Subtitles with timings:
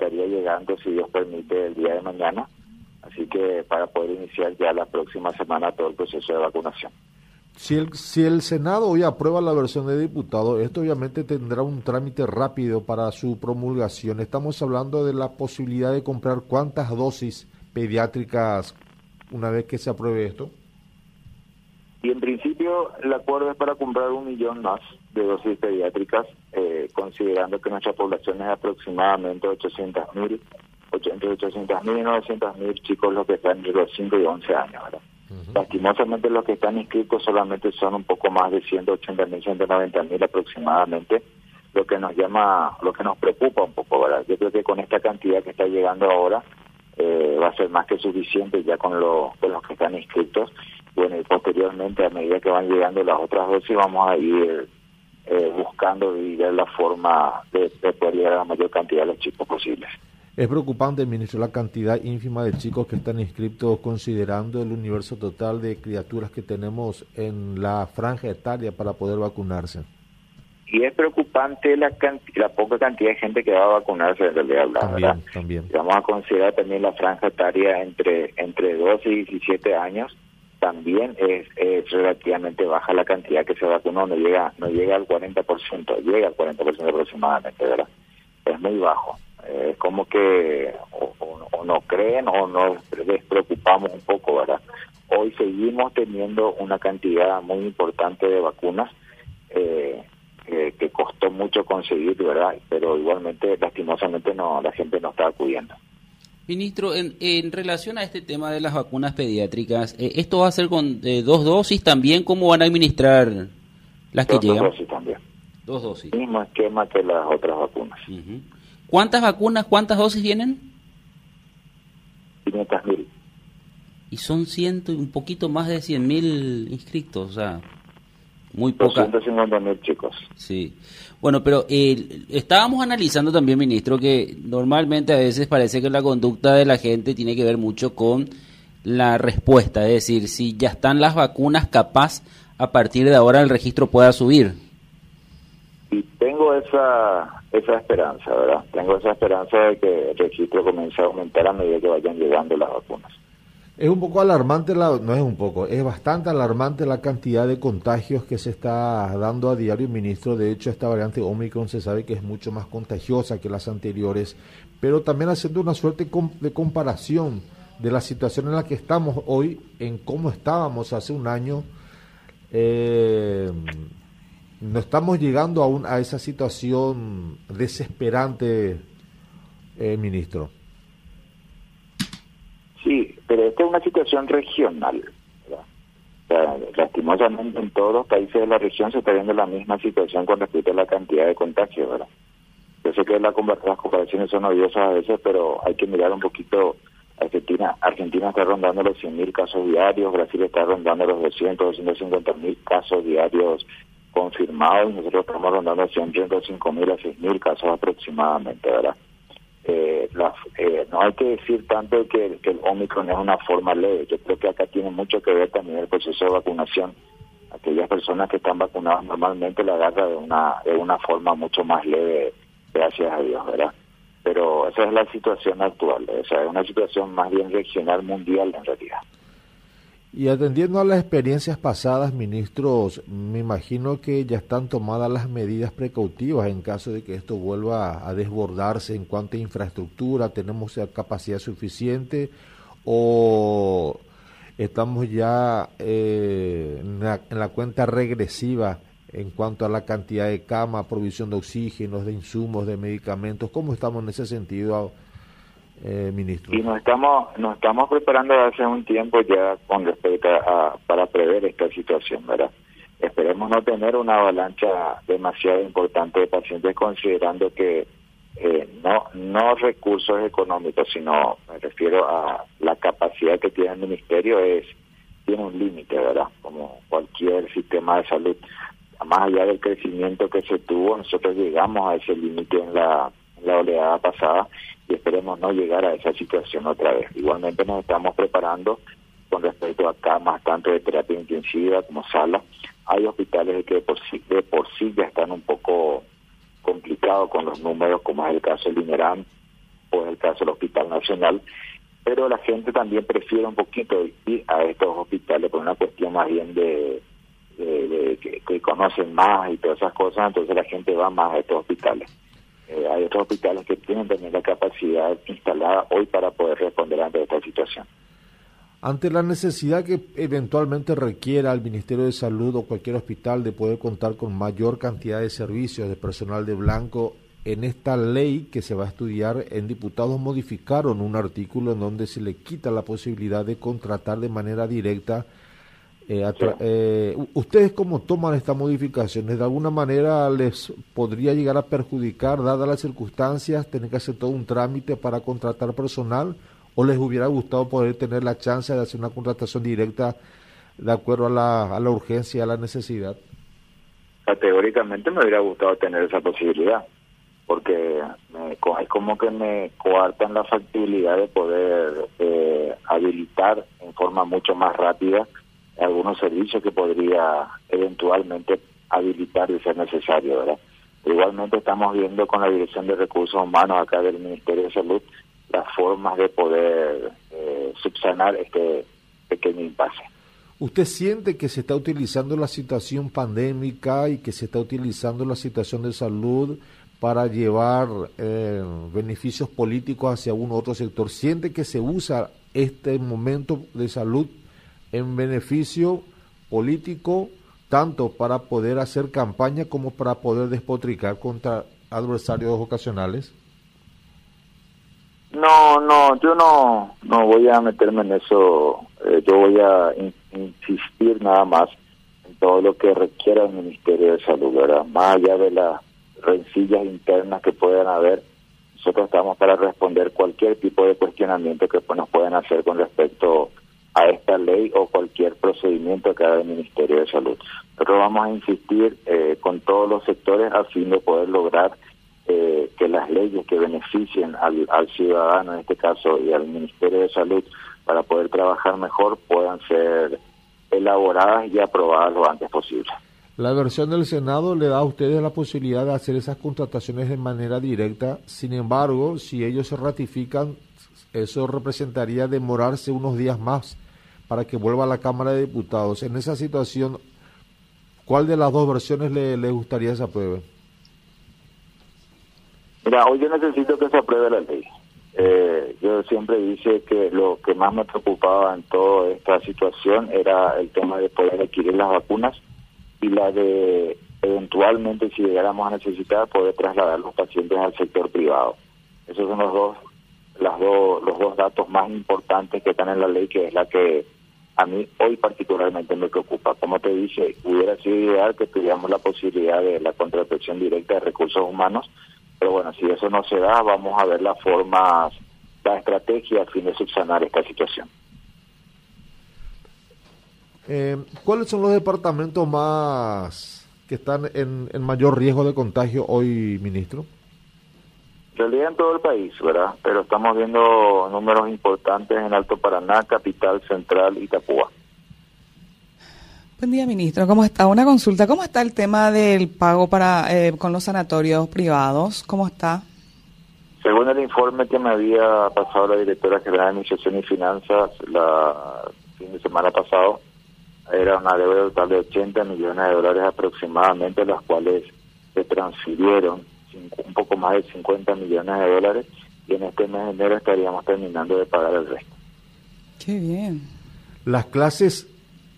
[0.00, 2.48] estaría llegando, si Dios permite, el día de mañana.
[3.02, 6.92] Así que para poder iniciar ya la próxima semana todo el proceso de vacunación.
[7.56, 11.82] Si el, si el Senado hoy aprueba la versión de diputado, esto obviamente tendrá un
[11.82, 14.20] trámite rápido para su promulgación.
[14.20, 18.74] Estamos hablando de la posibilidad de comprar cuántas dosis pediátricas
[19.30, 20.50] una vez que se apruebe esto.
[22.02, 24.80] Y en principio el acuerdo es para comprar un millón más
[25.12, 30.40] de dosis pediátricas, eh, considerando que nuestra población es aproximadamente 800 mil,
[30.92, 34.54] entre 800 mil y 900 mil chicos los que están entre los 5 y 11
[34.54, 34.82] años.
[35.54, 40.22] Lastimosamente los que están inscritos solamente son un poco más de 180 mil, 190 mil
[40.22, 41.22] aproximadamente,
[41.72, 44.24] lo que nos llama, lo que nos preocupa un poco, ¿verdad?
[44.26, 46.42] Yo creo que con esta cantidad que está llegando ahora
[46.96, 50.50] eh, va a ser más que suficiente ya con, lo, con los que están inscritos
[50.94, 54.68] bueno, y posteriormente, a medida que van llegando las otras dosis, vamos a ir
[55.30, 59.18] eh, buscando y ver la forma de, poder llegar a la mayor cantidad de los
[59.20, 59.88] chicos posibles.
[60.36, 65.62] Es preocupante, ministro, la cantidad ínfima de chicos que están inscritos considerando el universo total
[65.62, 69.84] de criaturas que tenemos en la franja etaria para poder vacunarse.
[70.66, 71.92] Y es preocupante la,
[72.34, 74.68] la poca cantidad de gente que va a vacunarse en realidad.
[74.80, 75.68] También, también.
[75.72, 80.16] Vamos a considerar también la franja etaria entre, entre 12 y 17 años
[80.60, 81.48] también es,
[81.90, 86.36] relativamente baja la cantidad que se vacunó, no llega no llega al 40%, llega al
[86.36, 87.88] 40% aproximadamente, ¿verdad?
[88.44, 89.18] Es muy bajo.
[89.48, 92.82] Es como que o, no creen o nos
[93.28, 94.60] preocupamos un poco, ¿verdad?
[95.08, 98.90] Hoy seguimos teniendo una cantidad muy importante de vacunas
[99.50, 100.02] eh,
[100.46, 102.54] que costó mucho conseguir, ¿verdad?
[102.68, 105.74] Pero igualmente, lastimosamente, no la gente no está acudiendo.
[106.50, 110.50] Ministro, en, en, relación a este tema de las vacunas pediátricas, eh, ¿esto va a
[110.50, 112.24] ser con eh, dos dosis también?
[112.24, 113.46] ¿Cómo van a administrar
[114.12, 114.64] las que llegan?
[114.64, 115.18] Dos dosis también.
[115.64, 116.12] Dos dosis.
[116.12, 118.00] Mismo esquema que las otras vacunas.
[118.88, 120.58] ¿Cuántas vacunas, cuántas dosis vienen?
[122.46, 123.08] 500 mil.
[124.10, 127.60] Y son ciento, un poquito más de 100 mil inscritos, o sea,
[128.52, 129.06] muy poca.
[129.06, 130.16] 250 mil chicos.
[130.34, 130.74] Sí.
[131.20, 136.54] Bueno, pero eh, estábamos analizando también, ministro, que normalmente a veces parece que la conducta
[136.54, 138.28] de la gente tiene que ver mucho con
[138.84, 142.22] la respuesta, es decir, si ya están las vacunas, capaz
[142.56, 144.54] a partir de ahora el registro pueda subir.
[145.90, 148.64] Y tengo esa, esa esperanza, ¿verdad?
[148.72, 152.56] Tengo esa esperanza de que el registro comience a aumentar a medida que vayan llegando
[152.56, 153.12] las vacunas.
[153.80, 157.58] Es un poco alarmante, la, no es un poco, es bastante alarmante la cantidad de
[157.58, 160.36] contagios que se está dando a diario, ministro.
[160.36, 164.36] De hecho, esta variante Omicron se sabe que es mucho más contagiosa que las anteriores,
[164.80, 166.06] pero también haciendo una suerte
[166.40, 167.40] de comparación
[167.78, 171.64] de la situación en la que estamos hoy, en cómo estábamos hace un año.
[172.50, 173.50] Eh,
[174.60, 178.78] no estamos llegando aún a esa situación desesperante,
[179.78, 180.50] eh, ministro.
[183.30, 185.04] Pero esta es una situación regional.
[186.74, 190.40] lastimosamente en todos los países de la región se está viendo la misma situación con
[190.40, 192.08] respecto a la cantidad de contagios, ¿verdad?
[192.82, 196.18] Yo sé que la, las comparaciones son odiosas a veces, pero hay que mirar un
[196.18, 196.74] poquito.
[197.20, 203.04] Argentina Argentina está rondando los 100.000 casos diarios, Brasil está rondando los 200, 250.000 casos
[203.04, 203.64] diarios
[204.10, 208.96] confirmados, y nosotros estamos rondando 105.000 a 6.000 casos aproximadamente, ¿verdad?
[210.14, 214.06] Eh, eh, no hay que decir tanto que, que, el Omicron es una forma leve.
[214.06, 216.94] Yo creo que acá tiene mucho que ver también el proceso de vacunación.
[217.52, 221.84] Aquellas personas que están vacunadas normalmente la agarra de una, de una forma mucho más
[221.84, 222.32] leve,
[222.72, 223.72] gracias a Dios, ¿verdad?
[224.22, 226.06] Pero esa es la situación actual.
[226.08, 229.00] O sea, es una situación más bien regional, mundial en realidad.
[230.12, 235.70] Y atendiendo a las experiencias pasadas, ministros, me imagino que ya están tomadas las medidas
[235.70, 241.38] precautivas en caso de que esto vuelva a desbordarse en cuanto a infraestructura, tenemos capacidad
[241.38, 242.28] suficiente
[242.84, 244.00] o
[244.58, 248.80] estamos ya eh, en, la, cuenta regresiva
[249.12, 253.50] en cuanto a la cantidad de camas, provisión de oxígenos, de insumos, de medicamentos.
[253.50, 254.90] ¿Cómo estamos en ese sentido?
[255.84, 256.12] Eh?
[256.48, 261.44] Y nos estamos, nos estamos preparando hace un tiempo ya con respecto a, para prever
[261.44, 262.50] esta situación, ¿verdad?
[262.98, 267.86] Esperemos no tener una avalancha demasiado importante de pacientes considerando que
[268.36, 274.38] eh, no no recursos económicos, sino me refiero a la capacidad que tiene el ministerio
[274.38, 274.66] es
[275.24, 276.28] tiene un límite, ¿verdad?
[276.42, 278.36] Como cualquier sistema de salud.
[279.06, 283.10] Más allá del crecimiento que se tuvo, nosotros llegamos a ese límite en la,
[283.44, 284.48] la oleada pasada
[284.88, 287.14] y esperemos no llegar a esa situación otra vez.
[287.14, 288.80] Igualmente nos estamos preparando
[289.28, 292.42] con respecto a camas tanto de terapia intensiva como sala.
[292.86, 296.02] Hay hospitales que de por sí, de por sí ya están un poco
[296.62, 299.24] complicados con los números, como es el caso del INERAM,
[299.90, 301.40] o es el caso del Hospital Nacional,
[302.04, 306.28] pero la gente también prefiere un poquito ir a estos hospitales por una cuestión más
[306.28, 307.02] bien de,
[307.56, 312.10] que, conocen más y todas esas cosas, entonces la gente va más a estos hospitales.
[312.70, 317.20] Eh, hay otros hospitales que tienen también la capacidad instalada hoy para poder responder ante
[317.20, 317.84] esta situación.
[318.80, 323.78] Ante la necesidad que eventualmente requiera el Ministerio de Salud o cualquier hospital de poder
[323.78, 328.74] contar con mayor cantidad de servicios de personal de blanco, en esta ley que se
[328.74, 333.44] va a estudiar en diputados modificaron un artículo en donde se le quita la posibilidad
[333.44, 335.26] de contratar de manera directa.
[336.12, 336.24] Eh,
[336.58, 339.26] eh, ¿Ustedes cómo toman esta modificación?
[339.26, 344.30] ¿De alguna manera les podría llegar a perjudicar, dadas las circunstancias, tener que hacer todo
[344.30, 346.34] un trámite para contratar personal?
[346.74, 350.16] o les hubiera gustado poder tener la chance de hacer una contratación directa
[350.78, 353.16] de acuerdo a la, a la urgencia a la necesidad?
[354.24, 356.84] Categóricamente me hubiera gustado tener esa posibilidad,
[357.46, 358.00] porque
[358.80, 364.74] es como que me coartan la factibilidad de poder eh, habilitar en forma mucho más
[364.76, 365.26] rápida
[365.80, 370.58] algunos servicios que podría eventualmente habilitar de ser necesario, ¿verdad?
[371.04, 375.02] Igualmente estamos viendo con la Dirección de Recursos Humanos acá del Ministerio de Salud
[375.52, 378.84] las formas de poder eh, subsanar este
[379.28, 380.02] pequeño impasse.
[380.58, 385.34] ¿Usted siente que se está utilizando la situación pandémica y que se está utilizando la
[385.34, 386.58] situación de salud
[387.00, 387.88] para llevar
[388.18, 388.62] eh,
[388.92, 391.08] beneficios políticos hacia un otro sector?
[391.08, 394.26] ¿Siente que se usa este momento de salud
[394.92, 396.02] en beneficio
[396.48, 397.28] político,
[397.68, 403.32] tanto para poder hacer campaña como para poder despotricar contra adversarios ocasionales?
[405.32, 408.80] No, no, yo no, no voy a meterme en eso.
[409.06, 409.92] Eh, yo voy a
[410.32, 411.68] insistir nada más
[412.28, 414.84] en todo lo que requiera el Ministerio de Salud, ¿verdad?
[414.86, 415.80] Más allá de las
[416.20, 418.22] rencillas internas que puedan haber,
[418.74, 423.50] nosotros estamos para responder cualquier tipo de cuestionamiento que nos puedan hacer con respecto
[424.00, 427.36] a esta ley o cualquier procedimiento que haga el Ministerio de Salud.
[427.76, 431.72] Pero vamos a insistir eh, con todos los sectores a fin de poder lograr
[432.26, 437.08] eh, que las leyes que beneficien al, ciudadano, en este caso, y al Ministerio de
[437.10, 437.44] Salud,
[437.84, 440.18] para poder trabajar mejor, puedan ser
[440.70, 442.90] elaboradas y aprobadas lo antes posible.
[443.36, 447.16] La versión del Senado le da a ustedes la posibilidad de hacer esas contrataciones de
[447.16, 448.18] manera directa.
[448.26, 450.56] Sin embargo, si ellos se ratifican,
[451.12, 453.76] eso representaría demorarse unos días más
[454.30, 456.04] para que vuelva a la Cámara de Diputados.
[456.04, 456.98] En esa situación,
[458.04, 460.40] ¿cuál de las dos versiones le, le gustaría que se apruebe?
[462.84, 464.62] Mira, hoy yo necesito que se apruebe la ley.
[465.14, 470.60] Eh, yo siempre dije que lo que más me preocupaba en toda esta situación era
[470.60, 472.40] el tema de poder adquirir las vacunas
[473.02, 478.54] y la de eventualmente, si llegáramos a necesitar, poder trasladar los pacientes al sector privado.
[479.08, 479.76] Esos son los dos,
[480.38, 483.66] las dos, los dos datos más importantes que están en la ley, que es la
[483.66, 484.06] que
[484.60, 486.54] a mí hoy particularmente me preocupa.
[486.54, 491.00] Como te dije, hubiera sido ideal que tuviéramos la posibilidad de la contratación directa de
[491.00, 491.90] recursos humanos
[492.40, 495.12] pero bueno, si eso no se da, vamos a ver las formas,
[495.62, 497.86] la estrategia a fin de subsanar esta situación.
[500.66, 507.04] Eh, ¿Cuáles son los departamentos más que están en, mayor riesgo de contagio hoy, ministro?
[508.40, 509.74] Realidad en todo el país, ¿verdad?
[509.82, 514.70] Pero estamos viendo números importantes en Alto Paraná, Capital Central y Tapúa.
[516.58, 517.26] Buen día, ministro.
[517.26, 517.66] ¿Cómo está?
[517.66, 518.26] Una consulta.
[518.26, 522.22] ¿Cómo está el tema del pago para eh, con los sanatorios privados?
[522.22, 522.80] ¿Cómo está?
[523.82, 528.90] Según el informe que me había pasado la directora general de Administración y Finanzas la
[529.18, 530.18] fin de semana pasado,
[530.90, 534.84] era una deuda total de 80 millones de dólares aproximadamente, las cuales
[535.34, 536.40] se transfirieron
[536.74, 539.06] un poco más de 50 millones de dólares
[539.46, 542.14] y en este mes de enero estaríamos terminando de pagar el resto.
[543.04, 543.62] Qué bien.
[544.24, 545.08] Las clases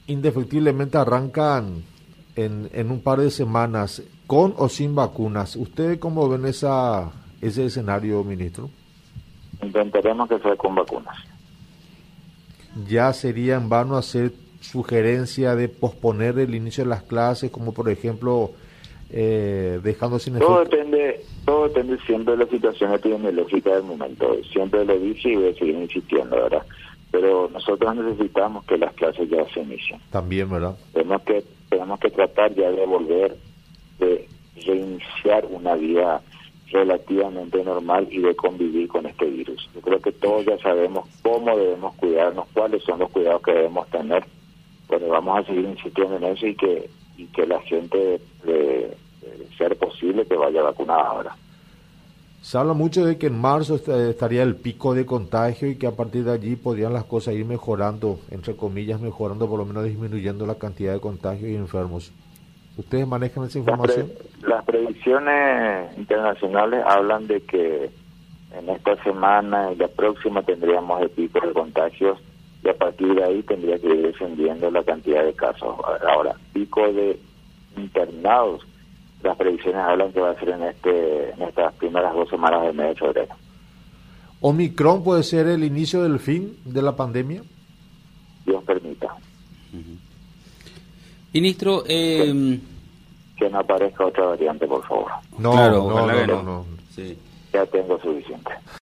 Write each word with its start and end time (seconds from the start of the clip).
indefectiblemente 0.06 0.96
arrancan 0.96 1.82
en, 2.36 2.70
en 2.72 2.90
un 2.90 3.00
par 3.00 3.20
de 3.20 3.30
semanas, 3.30 4.02
con 4.26 4.54
o 4.56 4.68
sin 4.68 4.94
vacunas. 4.94 5.56
¿Usted 5.56 5.98
cómo 5.98 6.28
ven 6.28 6.46
esa, 6.46 7.10
ese 7.40 7.66
escenario, 7.66 8.24
ministro? 8.24 8.70
Intentaremos 9.62 10.28
que 10.28 10.38
sea 10.38 10.56
con 10.56 10.74
vacunas. 10.74 11.16
¿Ya 12.88 13.12
sería 13.12 13.56
en 13.56 13.68
vano 13.68 13.96
hacer 13.96 14.32
sugerencia 14.60 15.54
de 15.54 15.68
posponer 15.68 16.38
el 16.38 16.54
inicio 16.54 16.84
de 16.84 16.90
las 16.90 17.02
clases, 17.02 17.50
como 17.50 17.72
por 17.72 17.90
ejemplo 17.90 18.52
eh, 19.12 19.80
dejando 19.82 20.18
sin 20.18 20.38
todo 20.38 20.60
depende 20.60 21.20
todo 21.44 21.68
depende 21.68 21.98
siempre 22.06 22.36
de 22.36 22.44
la 22.44 22.50
situación 22.50 22.92
epidemiológica 22.94 23.74
del 23.74 23.84
momento 23.84 24.36
siempre 24.52 24.84
lo 24.84 24.98
dije 24.98 25.30
y 25.30 25.36
voy 25.36 25.48
a 25.48 25.54
seguir 25.54 25.76
insistiendo 25.76 26.36
verdad 26.36 26.62
pero 27.12 27.48
nosotros 27.52 27.94
necesitamos 27.94 28.64
que 28.64 28.78
las 28.78 28.92
clases 28.94 29.28
ya 29.28 29.46
se 29.50 29.60
inicien. 29.60 30.00
También, 30.10 30.50
¿verdad? 30.50 30.76
Tenemos 30.94 31.22
que, 31.22 31.44
tenemos 31.68 32.00
que 32.00 32.10
tratar 32.10 32.54
ya 32.54 32.70
de 32.70 32.86
volver, 32.86 33.36
de 33.98 34.26
reiniciar 34.66 35.44
una 35.50 35.74
vida 35.74 36.22
relativamente 36.72 37.62
normal 37.62 38.08
y 38.10 38.18
de 38.20 38.34
convivir 38.34 38.88
con 38.88 39.04
este 39.04 39.26
virus. 39.26 39.68
Yo 39.74 39.82
creo 39.82 40.00
que 40.00 40.12
todos 40.12 40.46
ya 40.46 40.56
sabemos 40.58 41.06
cómo 41.22 41.54
debemos 41.54 41.94
cuidarnos, 41.96 42.46
cuáles 42.54 42.82
son 42.82 43.00
los 43.00 43.10
cuidados 43.10 43.42
que 43.42 43.52
debemos 43.52 43.86
tener. 43.90 44.24
Bueno, 44.88 45.08
vamos 45.08 45.38
a 45.38 45.46
seguir 45.46 45.66
insistiendo 45.66 46.16
en 46.16 46.24
eso 46.24 46.46
y 46.46 46.54
que, 46.54 46.88
y 47.18 47.26
que 47.26 47.46
la 47.46 47.60
gente, 47.60 48.22
de, 48.44 48.96
ser 49.62 49.76
posible, 49.76 50.26
que 50.26 50.36
vaya 50.36 50.62
vacunada 50.62 51.02
ahora. 51.02 51.36
Se 52.42 52.58
habla 52.58 52.72
mucho 52.72 53.04
de 53.04 53.18
que 53.18 53.28
en 53.28 53.40
marzo 53.40 53.76
estaría 53.76 54.42
el 54.42 54.56
pico 54.56 54.94
de 54.94 55.06
contagio 55.06 55.68
y 55.68 55.76
que 55.76 55.86
a 55.86 55.92
partir 55.92 56.24
de 56.24 56.32
allí 56.32 56.56
podrían 56.56 56.92
las 56.92 57.04
cosas 57.04 57.34
ir 57.34 57.44
mejorando, 57.44 58.18
entre 58.32 58.56
comillas, 58.56 59.00
mejorando, 59.00 59.48
por 59.48 59.60
lo 59.60 59.64
menos 59.64 59.84
disminuyendo 59.84 60.44
la 60.44 60.56
cantidad 60.56 60.92
de 60.92 61.00
contagios 61.00 61.48
y 61.48 61.54
enfermos. 61.54 62.12
¿Ustedes 62.76 63.06
manejan 63.06 63.44
esa 63.44 63.58
información? 63.58 64.10
Las, 64.42 64.64
previsiones 64.64 65.96
internacionales 65.96 66.82
hablan 66.84 67.28
de 67.28 67.42
que 67.42 67.90
en 68.56 68.68
esta 68.68 69.00
semana 69.04 69.70
y 69.72 69.76
la 69.76 69.88
próxima 69.88 70.42
tendríamos 70.42 71.00
el 71.00 71.10
pico 71.10 71.46
de 71.46 71.52
contagios 71.52 72.18
y 72.64 72.68
a 72.68 72.74
partir 72.74 73.14
de 73.14 73.22
ahí 73.22 73.42
tendría 73.42 73.78
que 73.78 73.86
ir 73.86 74.02
descendiendo 74.02 74.68
la 74.70 74.82
cantidad 74.82 75.24
de 75.24 75.32
casos. 75.34 75.76
Ahora, 76.08 76.34
pico 76.52 76.92
de 76.92 77.20
internados 77.76 78.66
las 79.22 79.36
previsiones 79.36 79.80
hablan 79.82 80.12
que 80.12 80.20
va 80.20 80.30
a 80.30 80.38
ser 80.38 80.50
en 80.50 80.62
este 80.62 81.30
en 81.30 81.42
estas 81.42 81.72
primeras 81.74 82.14
dos 82.14 82.28
semanas 82.28 82.62
del 82.62 82.74
mes 82.74 82.88
de 82.88 82.94
febrero. 82.96 83.34
¿Omicron 84.40 85.04
puede 85.04 85.22
ser 85.22 85.46
el 85.46 85.62
inicio 85.62 86.02
del 86.02 86.18
fin 86.18 86.56
de 86.64 86.82
la 86.82 86.96
pandemia? 86.96 87.42
Dios 88.44 88.64
permita. 88.64 89.14
Ministro, 91.32 91.84
eh... 91.86 92.58
que, 93.36 93.48
no 93.48 93.60
aparezca 93.60 94.04
otra 94.04 94.26
variante, 94.26 94.66
por 94.66 94.84
favor. 94.86 95.12
No, 95.38 95.54
no, 95.54 96.06
no, 96.26 96.42
no, 96.42 96.66
Ya 97.52 97.64
tengo 97.66 97.98
suficiente. 98.00 98.50